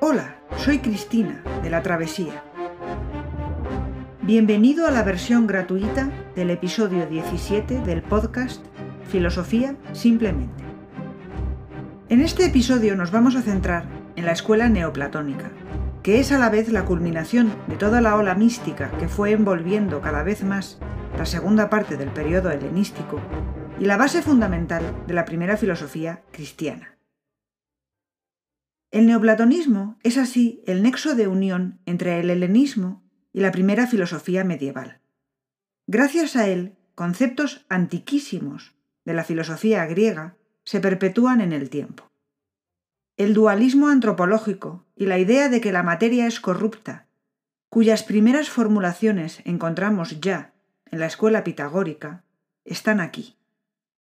[0.00, 2.42] Hola, soy Cristina, de La Travesía.
[4.22, 8.64] Bienvenido a la versión gratuita del episodio 17 del podcast
[9.08, 10.64] Filosofía Simplemente.
[12.08, 13.84] En este episodio nos vamos a centrar
[14.16, 15.50] en la escuela neoplatónica,
[16.02, 20.00] que es a la vez la culminación de toda la ola mística que fue envolviendo
[20.00, 20.78] cada vez más
[21.18, 23.20] la segunda parte del periodo helenístico
[23.78, 26.93] y la base fundamental de la primera filosofía cristiana.
[28.94, 34.44] El neoplatonismo es así el nexo de unión entre el helenismo y la primera filosofía
[34.44, 35.00] medieval.
[35.88, 42.12] Gracias a él, conceptos antiquísimos de la filosofía griega se perpetúan en el tiempo.
[43.16, 47.08] El dualismo antropológico y la idea de que la materia es corrupta,
[47.70, 50.54] cuyas primeras formulaciones encontramos ya
[50.92, 52.22] en la escuela pitagórica,
[52.64, 53.36] están aquí.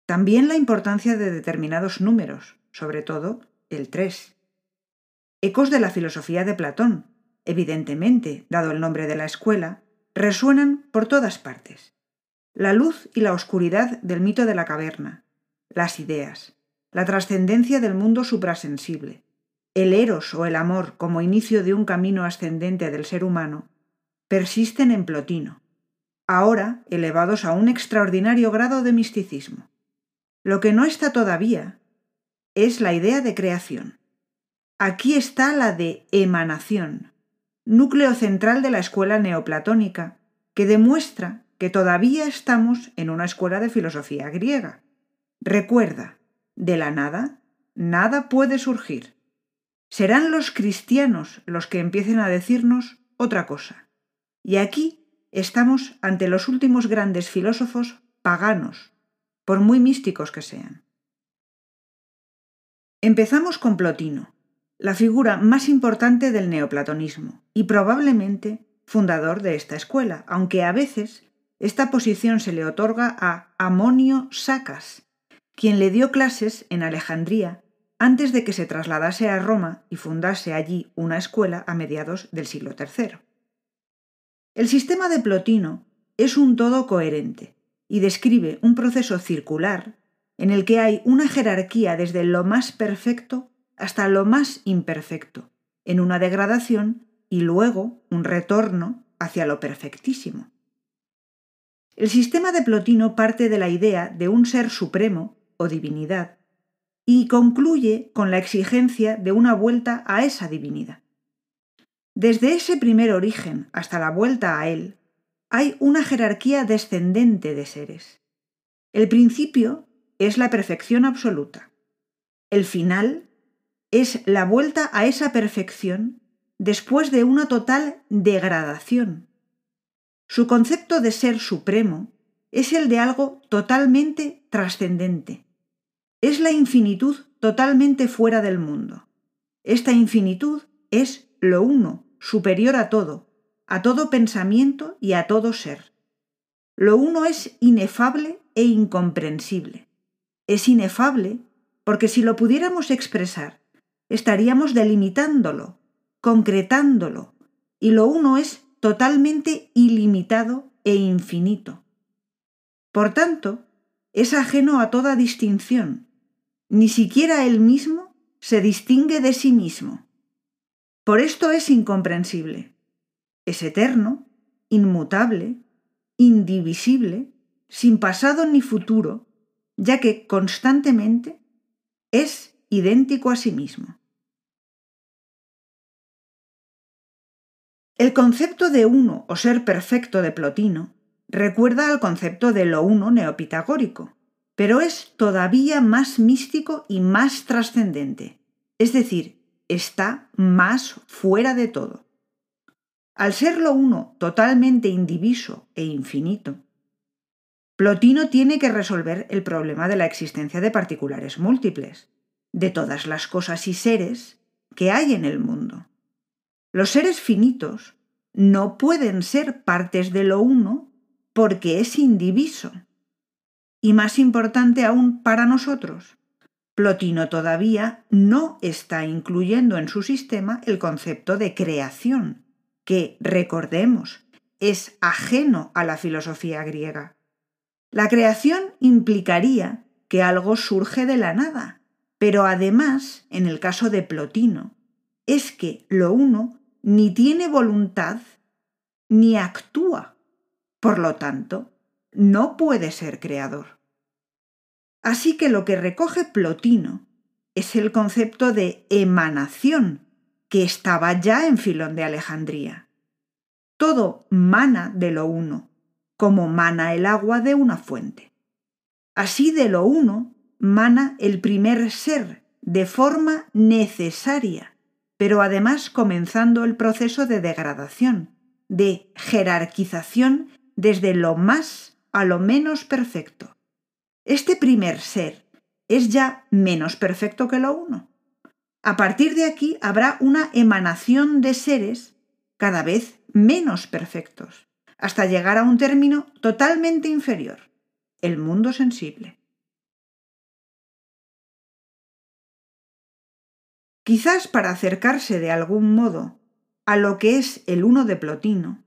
[0.05, 3.39] También la importancia de determinados números, sobre todo
[3.69, 4.32] el 3.
[5.45, 7.05] Ecos de la filosofía de Platón,
[7.43, 9.83] evidentemente, dado el nombre de la escuela,
[10.15, 11.93] resuenan por todas partes.
[12.53, 15.25] La luz y la oscuridad del mito de la caverna,
[15.67, 16.55] las ideas,
[16.93, 19.25] la trascendencia del mundo suprasensible,
[19.73, 23.67] el eros o el amor como inicio de un camino ascendente del ser humano,
[24.29, 25.61] persisten en Plotino,
[26.25, 29.69] ahora elevados a un extraordinario grado de misticismo.
[30.41, 31.79] Lo que no está todavía
[32.55, 33.99] es la idea de creación.
[34.85, 37.13] Aquí está la de emanación,
[37.63, 40.17] núcleo central de la escuela neoplatónica,
[40.53, 44.83] que demuestra que todavía estamos en una escuela de filosofía griega.
[45.39, 46.17] Recuerda,
[46.57, 47.39] de la nada,
[47.75, 49.13] nada puede surgir.
[49.89, 53.87] Serán los cristianos los que empiecen a decirnos otra cosa.
[54.43, 58.91] Y aquí estamos ante los últimos grandes filósofos paganos,
[59.45, 60.83] por muy místicos que sean.
[62.99, 64.32] Empezamos con Plotino,
[64.83, 71.23] la figura más importante del neoplatonismo y probablemente fundador de esta escuela, aunque a veces
[71.57, 75.03] esta posición se le otorga a Amonio Sacas,
[75.55, 77.63] quien le dio clases en Alejandría
[77.97, 82.45] antes de que se trasladase a Roma y fundase allí una escuela a mediados del
[82.45, 83.19] siglo III.
[84.53, 85.85] El sistema de Plotino
[86.17, 87.55] es un todo coherente,
[87.87, 89.95] y describe un proceso circular
[90.37, 95.49] en el que hay una jerarquía desde lo más perfecto hasta lo más imperfecto,
[95.85, 100.51] en una degradación y luego un retorno hacia lo perfectísimo.
[101.95, 106.37] El sistema de Plotino parte de la idea de un ser supremo o divinidad
[107.05, 111.03] y concluye con la exigencia de una vuelta a esa divinidad.
[112.15, 114.97] Desde ese primer origen hasta la vuelta a él,
[115.49, 118.21] hay una jerarquía descendente de seres.
[118.91, 119.87] El principio
[120.19, 121.71] es la perfección absoluta.
[122.49, 123.29] El final
[123.93, 126.19] es la vuelta a esa perfección
[126.57, 129.27] después de una total degradación.
[130.27, 132.11] Su concepto de ser supremo
[132.51, 135.45] es el de algo totalmente trascendente.
[136.21, 139.07] Es la infinitud totalmente fuera del mundo.
[139.63, 143.29] Esta infinitud es lo uno, superior a todo,
[143.67, 145.93] a todo pensamiento y a todo ser.
[146.75, 149.87] Lo uno es inefable e incomprensible.
[150.47, 151.41] Es inefable
[151.83, 153.62] porque si lo pudiéramos expresar,
[154.13, 155.77] estaríamos delimitándolo,
[156.21, 157.33] concretándolo,
[157.79, 161.83] y lo uno es totalmente ilimitado e infinito.
[162.91, 163.65] Por tanto,
[164.13, 166.07] es ajeno a toda distinción,
[166.69, 170.05] ni siquiera él mismo se distingue de sí mismo.
[171.03, 172.73] Por esto es incomprensible
[173.45, 174.25] es eterno,
[174.69, 175.57] inmutable,
[176.17, 177.33] indivisible,
[177.69, 179.27] sin pasado ni futuro,
[179.77, 181.39] ya que constantemente
[182.11, 183.99] es idéntico a sí mismo.
[187.97, 190.93] El concepto de uno o ser perfecto de Plotino
[191.27, 194.15] recuerda al concepto de lo uno neopitagórico,
[194.55, 198.39] pero es todavía más místico y más trascendente,
[198.79, 202.05] es decir, está más fuera de todo.
[203.15, 206.57] Al serlo uno totalmente indiviso e infinito,
[207.75, 212.09] Plotino tiene que resolver el problema de la existencia de particulares múltiples,
[212.51, 214.39] de todas las cosas y seres
[214.75, 215.87] que hay en el mundo.
[216.73, 217.93] Los seres finitos
[218.33, 220.91] no pueden ser partes de lo uno
[221.31, 222.71] porque es indiviso.
[223.79, 226.17] Y más importante aún para nosotros,
[226.73, 232.43] Plotino todavía no está incluyendo en su sistema el concepto de creación,
[232.85, 234.25] que, recordemos,
[234.59, 237.15] es ajeno a la filosofía griega.
[237.91, 241.81] La creación implicaría que algo surge de la nada,
[242.17, 244.73] pero además, en el caso de Plotino,
[245.27, 248.19] es que lo uno ni tiene voluntad
[249.09, 250.15] ni actúa.
[250.79, 251.71] Por lo tanto,
[252.11, 253.79] no puede ser creador.
[255.01, 257.05] Así que lo que recoge Plotino
[257.55, 260.01] es el concepto de emanación
[260.49, 262.87] que estaba ya en Filón de Alejandría.
[263.77, 265.69] Todo mana de lo uno,
[266.17, 268.31] como mana el agua de una fuente.
[269.15, 274.72] Así de lo uno mana el primer ser de forma necesaria,
[275.23, 278.35] pero además comenzando el proceso de degradación,
[278.67, 283.55] de jerarquización desde lo más a lo menos perfecto.
[284.25, 285.49] Este primer ser
[285.87, 288.11] es ya menos perfecto que lo uno.
[288.81, 292.17] A partir de aquí habrá una emanación de seres
[292.57, 294.67] cada vez menos perfectos,
[294.97, 297.71] hasta llegar a un término totalmente inferior,
[298.19, 299.39] el mundo sensible.
[304.03, 306.39] Quizás para acercarse de algún modo
[306.85, 308.83] a lo que es el uno de Plotino,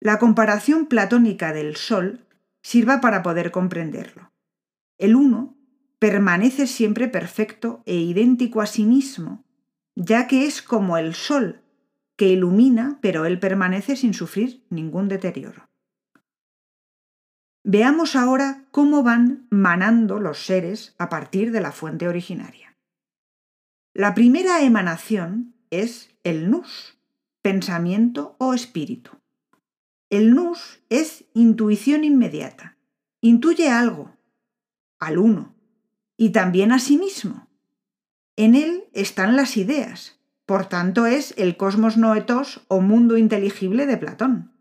[0.00, 2.26] la comparación platónica del Sol
[2.62, 4.32] sirva para poder comprenderlo.
[4.96, 5.58] El uno
[5.98, 9.44] permanece siempre perfecto e idéntico a sí mismo,
[9.94, 11.60] ya que es como el Sol,
[12.16, 15.68] que ilumina, pero él permanece sin sufrir ningún deterioro.
[17.62, 22.69] Veamos ahora cómo van manando los seres a partir de la fuente originaria.
[23.94, 26.96] La primera emanación es el nus,
[27.42, 29.10] pensamiento o espíritu.
[30.10, 32.76] El nus es intuición inmediata.
[33.20, 34.16] Intuye algo,
[35.00, 35.56] al uno,
[36.16, 37.48] y también a sí mismo.
[38.36, 43.96] En él están las ideas, por tanto es el cosmos noetos o mundo inteligible de
[43.96, 44.52] Platón.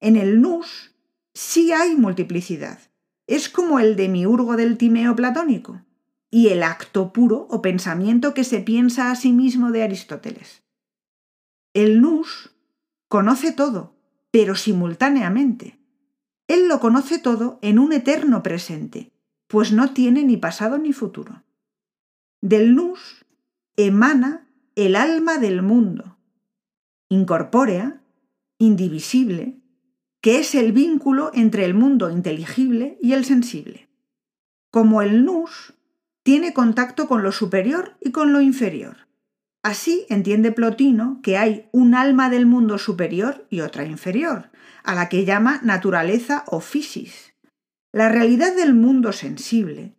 [0.00, 0.92] En el nus
[1.34, 2.80] sí hay multiplicidad.
[3.28, 5.85] Es como el demiurgo del Timeo platónico
[6.30, 10.62] y el acto puro o pensamiento que se piensa a sí mismo de Aristóteles.
[11.74, 12.54] El nus
[13.08, 13.94] conoce todo,
[14.30, 15.78] pero simultáneamente.
[16.48, 19.12] Él lo conoce todo en un eterno presente,
[19.46, 21.42] pues no tiene ni pasado ni futuro.
[22.40, 23.24] Del nus
[23.76, 26.18] emana el alma del mundo,
[27.08, 28.02] incorpórea,
[28.58, 29.58] indivisible,
[30.20, 33.88] que es el vínculo entre el mundo inteligible y el sensible.
[34.70, 35.75] Como el nus
[36.26, 39.06] tiene contacto con lo superior y con lo inferior,
[39.66, 44.52] Así entiende Plotino que hay un alma del mundo superior y otra inferior,
[44.84, 47.34] a la que llama naturaleza o physis.
[47.90, 49.96] La realidad del mundo sensible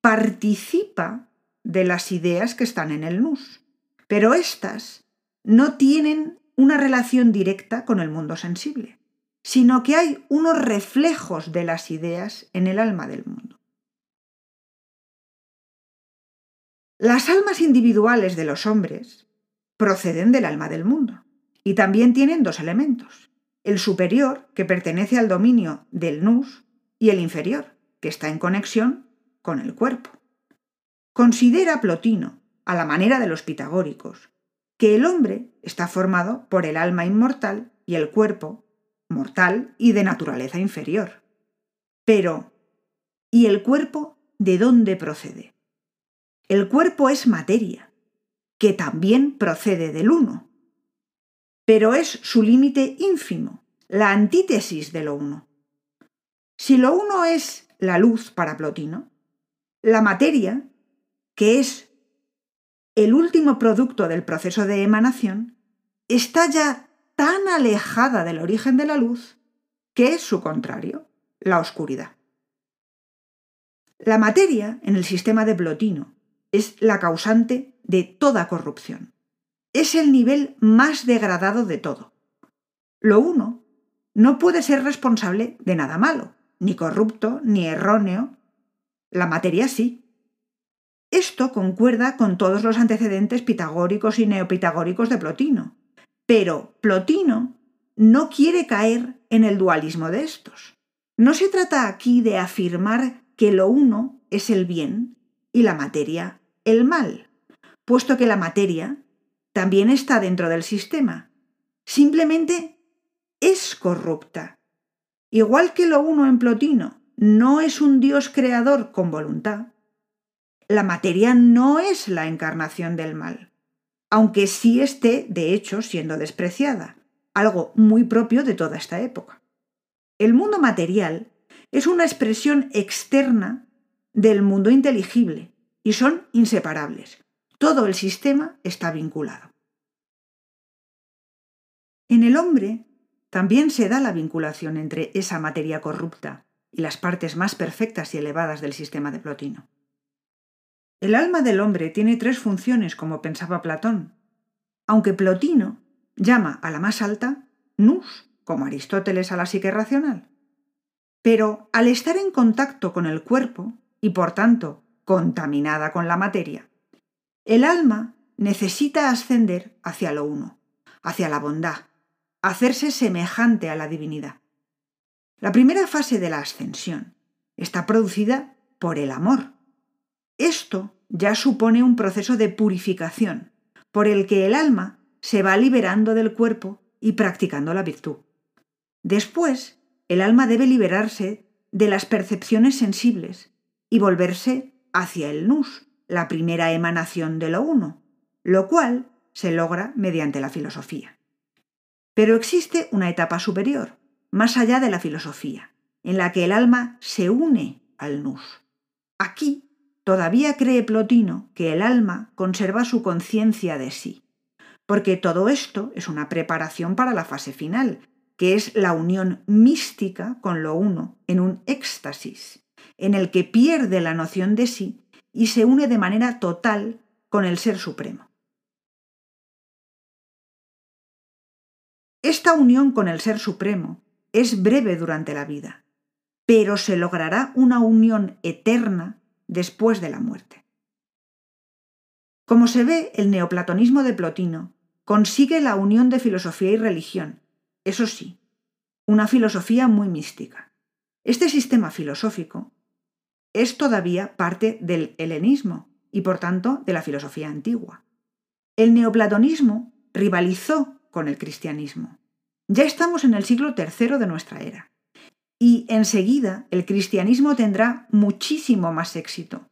[0.00, 1.26] participa
[1.64, 3.60] de las ideas que están en el nus,
[4.06, 5.02] pero éstas
[5.42, 9.00] no tienen una relación directa con el mundo sensible,
[9.42, 13.47] sino que hay unos reflejos de las ideas en el alma del mundo.
[17.00, 19.28] Las almas individuales de los hombres
[19.76, 21.24] proceden del alma del mundo
[21.62, 23.30] y también tienen dos elementos.
[23.62, 26.64] El superior, que pertenece al dominio del nus,
[26.98, 29.06] y el inferior, que está en conexión
[29.42, 30.10] con el cuerpo.
[31.12, 34.30] Considera Plotino, a la manera de los pitagóricos,
[34.76, 38.64] que el hombre está formado por el alma inmortal y el cuerpo
[39.08, 41.22] mortal y de naturaleza inferior.
[42.04, 42.52] Pero,
[43.30, 45.54] ¿y el cuerpo de dónde procede?
[46.48, 47.92] El cuerpo es materia,
[48.56, 50.48] que también procede del uno,
[51.66, 55.46] pero es su límite ínfimo, la antítesis de lo uno.
[56.56, 59.10] Si lo uno es la luz para Plotino,
[59.82, 60.66] la materia,
[61.34, 61.90] que es
[62.94, 65.58] el último producto del proceso de emanación,
[66.08, 69.36] está ya tan alejada del origen de la luz
[69.92, 71.08] que es su contrario,
[71.40, 72.16] la oscuridad.
[73.98, 76.17] La materia, en el sistema de Plotino,
[76.52, 79.12] es la causante de toda corrupción.
[79.72, 82.12] Es el nivel más degradado de todo.
[83.00, 83.64] Lo uno
[84.14, 88.36] no puede ser responsable de nada malo, ni corrupto, ni erróneo.
[89.10, 90.04] La materia sí.
[91.10, 95.76] Esto concuerda con todos los antecedentes pitagóricos y neopitagóricos de Plotino.
[96.26, 97.56] Pero Plotino
[97.96, 100.76] no quiere caer en el dualismo de estos.
[101.16, 105.17] No se trata aquí de afirmar que lo uno es el bien
[105.52, 107.30] y la materia el mal,
[107.84, 108.98] puesto que la materia
[109.52, 111.30] también está dentro del sistema.
[111.86, 112.78] Simplemente
[113.40, 114.58] es corrupta.
[115.30, 119.68] Igual que lo uno en Plotino no es un Dios creador con voluntad,
[120.68, 123.50] la materia no es la encarnación del mal,
[124.10, 126.96] aunque sí esté, de hecho, siendo despreciada,
[127.32, 129.40] algo muy propio de toda esta época.
[130.18, 131.28] El mundo material
[131.72, 133.67] es una expresión externa
[134.18, 137.24] del mundo inteligible y son inseparables.
[137.58, 139.52] Todo el sistema está vinculado.
[142.08, 142.84] En el hombre
[143.30, 148.18] también se da la vinculación entre esa materia corrupta y las partes más perfectas y
[148.18, 149.68] elevadas del sistema de Plotino.
[151.00, 154.14] El alma del hombre tiene tres funciones, como pensaba Platón,
[154.88, 155.78] aunque Plotino
[156.16, 157.46] llama a la más alta
[157.76, 160.28] nous, como Aristóteles a la psique racional.
[161.22, 166.68] Pero al estar en contacto con el cuerpo, y por tanto contaminada con la materia,
[167.44, 170.58] el alma necesita ascender hacia lo uno,
[171.02, 171.86] hacia la bondad,
[172.42, 174.40] hacerse semejante a la divinidad.
[175.38, 177.14] La primera fase de la ascensión
[177.56, 179.52] está producida por el amor.
[180.36, 183.52] Esto ya supone un proceso de purificación,
[183.92, 188.18] por el que el alma se va liberando del cuerpo y practicando la virtud.
[189.02, 193.50] Después, el alma debe liberarse de las percepciones sensibles
[193.90, 198.02] y volverse hacia el nus, la primera emanación de lo uno,
[198.42, 201.18] lo cual se logra mediante la filosofía.
[202.14, 203.96] Pero existe una etapa superior,
[204.30, 205.70] más allá de la filosofía,
[206.02, 208.62] en la que el alma se une al nus.
[209.18, 209.70] Aquí
[210.04, 214.22] todavía cree Plotino que el alma conserva su conciencia de sí,
[214.86, 218.00] porque todo esto es una preparación para la fase final,
[218.36, 222.64] que es la unión mística con lo uno en un éxtasis,
[222.98, 225.00] en el que pierde la noción de sí
[225.32, 228.28] y se une de manera total con el Ser Supremo.
[232.22, 234.02] Esta unión con el Ser Supremo
[234.32, 235.84] es breve durante la vida,
[236.44, 240.64] pero se logrará una unión eterna después de la muerte.
[242.44, 244.72] Como se ve, el neoplatonismo de Plotino
[245.04, 247.40] consigue la unión de filosofía y religión,
[247.84, 248.38] eso sí,
[249.06, 250.72] una filosofía muy mística.
[251.24, 252.72] Este sistema filosófico
[253.58, 258.04] es todavía parte del helenismo y por tanto de la filosofía antigua.
[258.76, 262.18] El neoplatonismo rivalizó con el cristianismo.
[262.68, 264.92] Ya estamos en el siglo III de nuestra era.
[265.58, 269.66] Y enseguida el cristianismo tendrá muchísimo más éxito.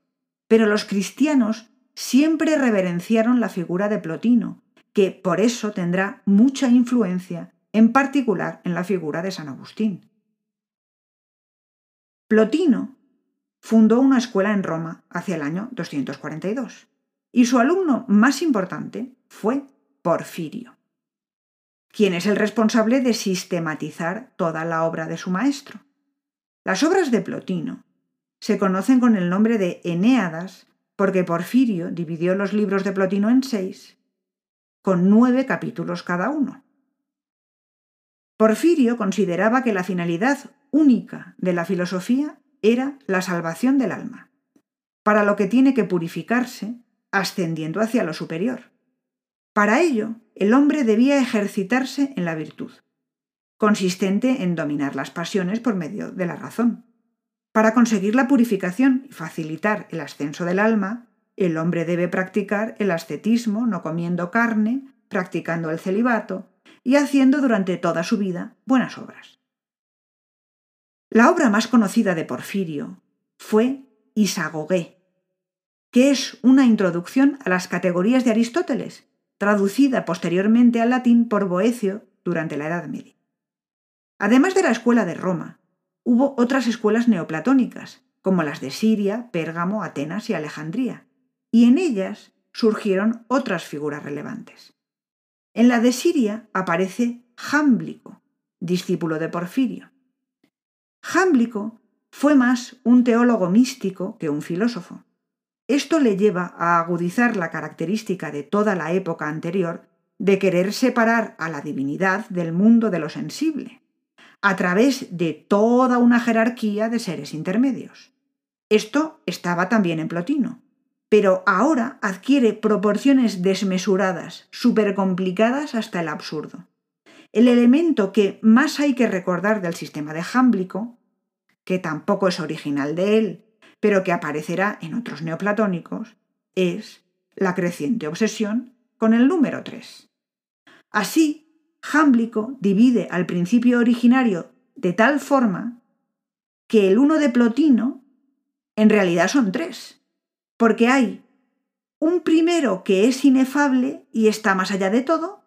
[0.48, 4.62] Pero los cristianos siempre reverenciaron la figura de Plotino,
[4.92, 10.10] que por eso tendrá mucha influencia, en particular en la figura de San Agustín.
[12.26, 12.95] Plotino
[13.66, 16.86] fundó una escuela en Roma hacia el año 242,
[17.32, 19.64] y su alumno más importante fue
[20.02, 20.76] Porfirio
[21.96, 25.80] quien es el responsable de sistematizar toda la obra de su maestro.
[26.62, 27.84] Las obras de Plotino
[28.38, 33.42] se conocen con el nombre de Enéadas porque Porfirio dividió los libros de Plotino en
[33.42, 33.96] seis,
[34.82, 36.64] con nueve capítulos cada uno.
[38.36, 44.30] Porfirio consideraba que la finalidad única de la filosofía era la salvación del alma,
[45.02, 48.72] para lo que tiene que purificarse ascendiendo hacia lo superior.
[49.52, 52.72] Para ello, el hombre debía ejercitarse en la virtud,
[53.56, 56.84] consistente en dominar las pasiones por medio de la razón.
[57.52, 62.90] Para conseguir la purificación y facilitar el ascenso del alma, el hombre debe practicar el
[62.90, 66.50] ascetismo, no comiendo carne, practicando el celibato
[66.82, 69.40] y haciendo durante toda su vida buenas obras.
[71.16, 73.00] La obra más conocida de Porfirio
[73.38, 75.00] fue Isagogué,
[75.90, 79.06] que es una introducción a las categorías de Aristóteles
[79.38, 83.14] traducida posteriormente al latín por Boecio durante la Edad Media.
[84.18, 85.58] Además de la escuela de Roma,
[86.04, 91.06] hubo otras escuelas neoplatónicas, como las de Siria, Pérgamo, Atenas y Alejandría,
[91.50, 94.74] y en ellas surgieron otras figuras relevantes.
[95.54, 98.20] En la de Siria aparece Jámblico,
[98.60, 99.95] discípulo de Porfirio.
[101.08, 105.04] Jámblico fue más un teólogo místico que un filósofo.
[105.68, 109.86] Esto le lleva a agudizar la característica de toda la época anterior
[110.18, 113.82] de querer separar a la divinidad del mundo de lo sensible,
[114.42, 118.10] a través de toda una jerarquía de seres intermedios.
[118.68, 120.60] Esto estaba también en Plotino,
[121.08, 126.66] pero ahora adquiere proporciones desmesuradas, supercomplicadas hasta el absurdo.
[127.32, 130.98] El elemento que más hay que recordar del sistema de Jámblico,
[131.64, 133.44] que tampoco es original de él,
[133.80, 136.16] pero que aparecerá en otros neoplatónicos,
[136.54, 137.04] es
[137.34, 140.08] la creciente obsesión con el número 3.
[140.90, 141.46] Así,
[141.82, 145.82] Jámblico divide al principio originario de tal forma
[146.66, 148.02] que el uno de Plotino
[148.76, 150.00] en realidad son tres,
[150.56, 151.22] porque hay
[151.98, 155.44] un primero que es inefable y está más allá de todo,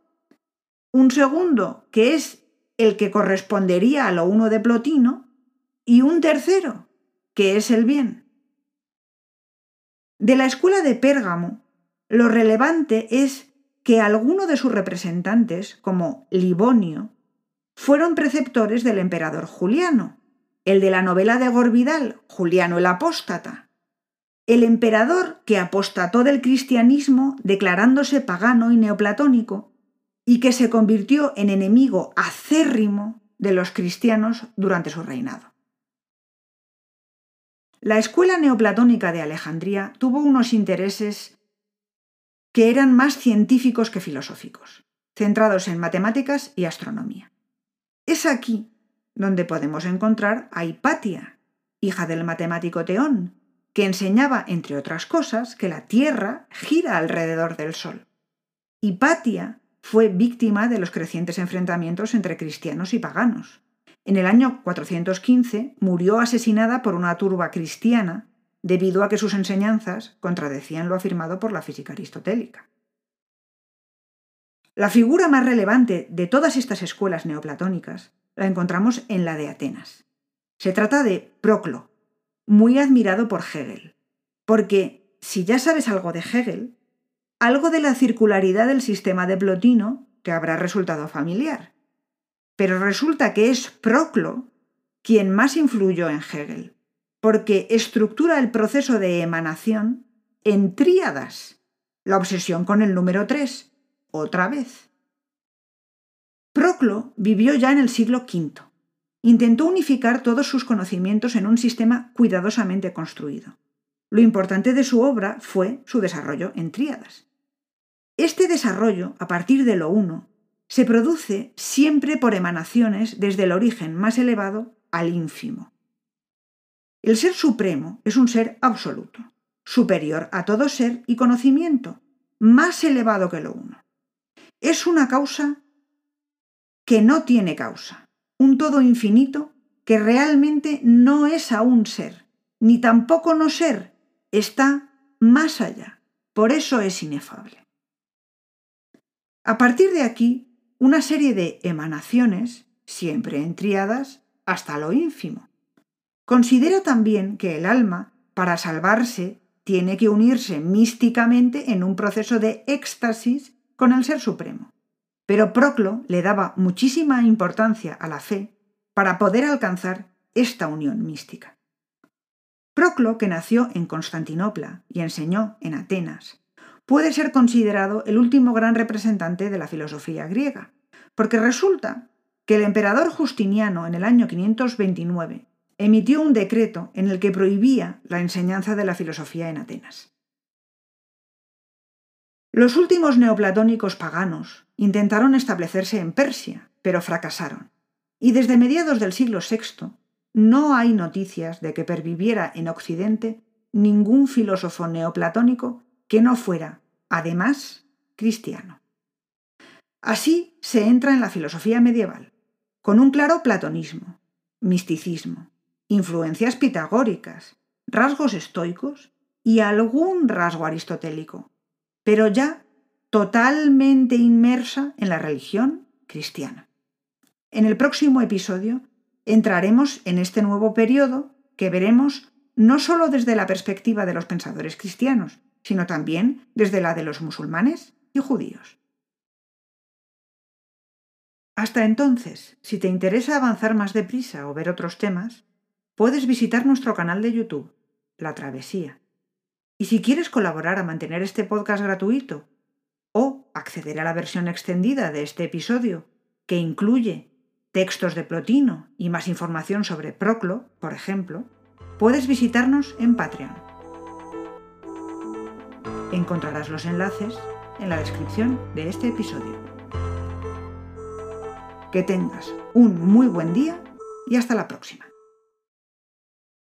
[0.91, 2.43] un segundo que es
[2.77, 5.27] el que correspondería a lo uno de Plotino,
[5.85, 6.87] y un tercero
[7.33, 8.25] que es el bien.
[10.17, 11.61] De la escuela de Pérgamo,
[12.09, 13.49] lo relevante es
[13.83, 17.09] que alguno de sus representantes, como Livonio,
[17.75, 20.19] fueron preceptores del emperador Juliano,
[20.65, 23.69] el de la novela de Gorvidal, Juliano el Apóstata,
[24.45, 29.68] el emperador que apostató del cristianismo declarándose pagano y neoplatónico
[30.25, 35.53] y que se convirtió en enemigo acérrimo de los cristianos durante su reinado.
[37.81, 41.37] La escuela neoplatónica de Alejandría tuvo unos intereses
[42.51, 44.83] que eran más científicos que filosóficos,
[45.15, 47.31] centrados en matemáticas y astronomía.
[48.05, 48.69] Es aquí
[49.15, 51.39] donde podemos encontrar a Hipatia,
[51.79, 53.35] hija del matemático Teón,
[53.73, 58.07] que enseñaba, entre otras cosas, que la Tierra gira alrededor del Sol.
[58.81, 63.59] Hipatia fue víctima de los crecientes enfrentamientos entre cristianos y paganos.
[64.05, 68.27] En el año 415 murió asesinada por una turba cristiana
[68.61, 72.69] debido a que sus enseñanzas contradecían lo afirmado por la física aristotélica.
[74.75, 80.05] La figura más relevante de todas estas escuelas neoplatónicas la encontramos en la de Atenas.
[80.59, 81.89] Se trata de Proclo,
[82.45, 83.95] muy admirado por Hegel,
[84.45, 86.77] porque si ya sabes algo de Hegel,
[87.39, 91.73] algo de la circularidad del sistema de Plotino te habrá resultado familiar.
[92.55, 94.51] Pero resulta que es Proclo
[95.01, 96.75] quien más influyó en Hegel
[97.19, 100.05] porque estructura el proceso de emanación
[100.43, 101.59] en tríadas.
[102.03, 103.71] La obsesión con el número 3,
[104.11, 104.89] otra vez.
[106.53, 108.61] Proclo vivió ya en el siglo V.
[109.21, 113.57] Intentó unificar todos sus conocimientos en un sistema cuidadosamente construido.
[114.09, 117.28] Lo importante de su obra fue su desarrollo en tríadas.
[118.19, 120.27] Este desarrollo, a partir de lo uno,
[120.67, 125.71] se produce siempre por emanaciones desde el origen más elevado al ínfimo.
[127.01, 129.31] El ser supremo es un ser absoluto,
[129.63, 132.01] superior a todo ser y conocimiento,
[132.39, 133.85] más elevado que lo uno.
[134.59, 135.61] Es una causa
[136.83, 138.03] que no tiene causa,
[138.37, 139.53] un todo infinito
[139.85, 142.25] que realmente no es aún ser,
[142.59, 143.93] ni tampoco no ser,
[144.33, 144.89] está
[145.21, 146.01] más allá,
[146.33, 147.68] por eso es inefable.
[149.43, 155.49] A partir de aquí, una serie de emanaciones, siempre entriadas hasta lo ínfimo,
[156.29, 162.63] Considera también que el alma, para salvarse, tiene que unirse místicamente en un proceso de
[162.67, 164.69] éxtasis con el Ser Supremo.
[165.25, 168.55] Pero Proclo le daba muchísima importancia a la fe
[168.93, 171.57] para poder alcanzar esta unión mística.
[172.75, 176.43] Proclo, que nació en Constantinopla y enseñó en Atenas,
[176.89, 180.71] puede ser considerado el último gran representante de la filosofía griega,
[181.13, 182.09] porque resulta
[182.47, 185.45] que el emperador Justiniano en el año 529
[185.77, 190.15] emitió un decreto en el que prohibía la enseñanza de la filosofía en Atenas.
[192.51, 197.69] Los últimos neoplatónicos paganos intentaron establecerse en Persia, pero fracasaron,
[198.19, 199.91] y desde mediados del siglo VI
[200.33, 207.85] no hay noticias de que perviviera en Occidente ningún filósofo neoplatónico que no fuera, además,
[208.17, 208.81] cristiano.
[210.01, 212.33] Así se entra en la filosofía medieval,
[212.81, 214.19] con un claro platonismo,
[214.59, 215.51] misticismo,
[215.87, 217.55] influencias pitagóricas,
[217.87, 221.51] rasgos estoicos y algún rasgo aristotélico,
[222.03, 222.65] pero ya
[223.09, 226.69] totalmente inmersa en la religión cristiana.
[227.51, 228.81] En el próximo episodio
[229.25, 234.75] entraremos en este nuevo periodo que veremos no solo desde la perspectiva de los pensadores
[234.75, 238.79] cristianos, sino también desde la de los musulmanes y judíos.
[241.55, 245.43] Hasta entonces, si te interesa avanzar más deprisa o ver otros temas,
[245.95, 247.73] puedes visitar nuestro canal de YouTube,
[248.17, 248.99] La Travesía.
[249.77, 252.47] Y si quieres colaborar a mantener este podcast gratuito
[253.11, 256.05] o acceder a la versión extendida de este episodio,
[256.45, 257.29] que incluye
[257.71, 261.43] textos de Plotino y más información sobre Proclo, por ejemplo,
[261.97, 263.68] puedes visitarnos en Patreon.
[266.11, 267.37] Encontrarás los enlaces
[267.79, 269.55] en la descripción de este episodio.
[271.91, 273.83] Que tengas un muy buen día
[274.27, 275.08] y hasta la próxima.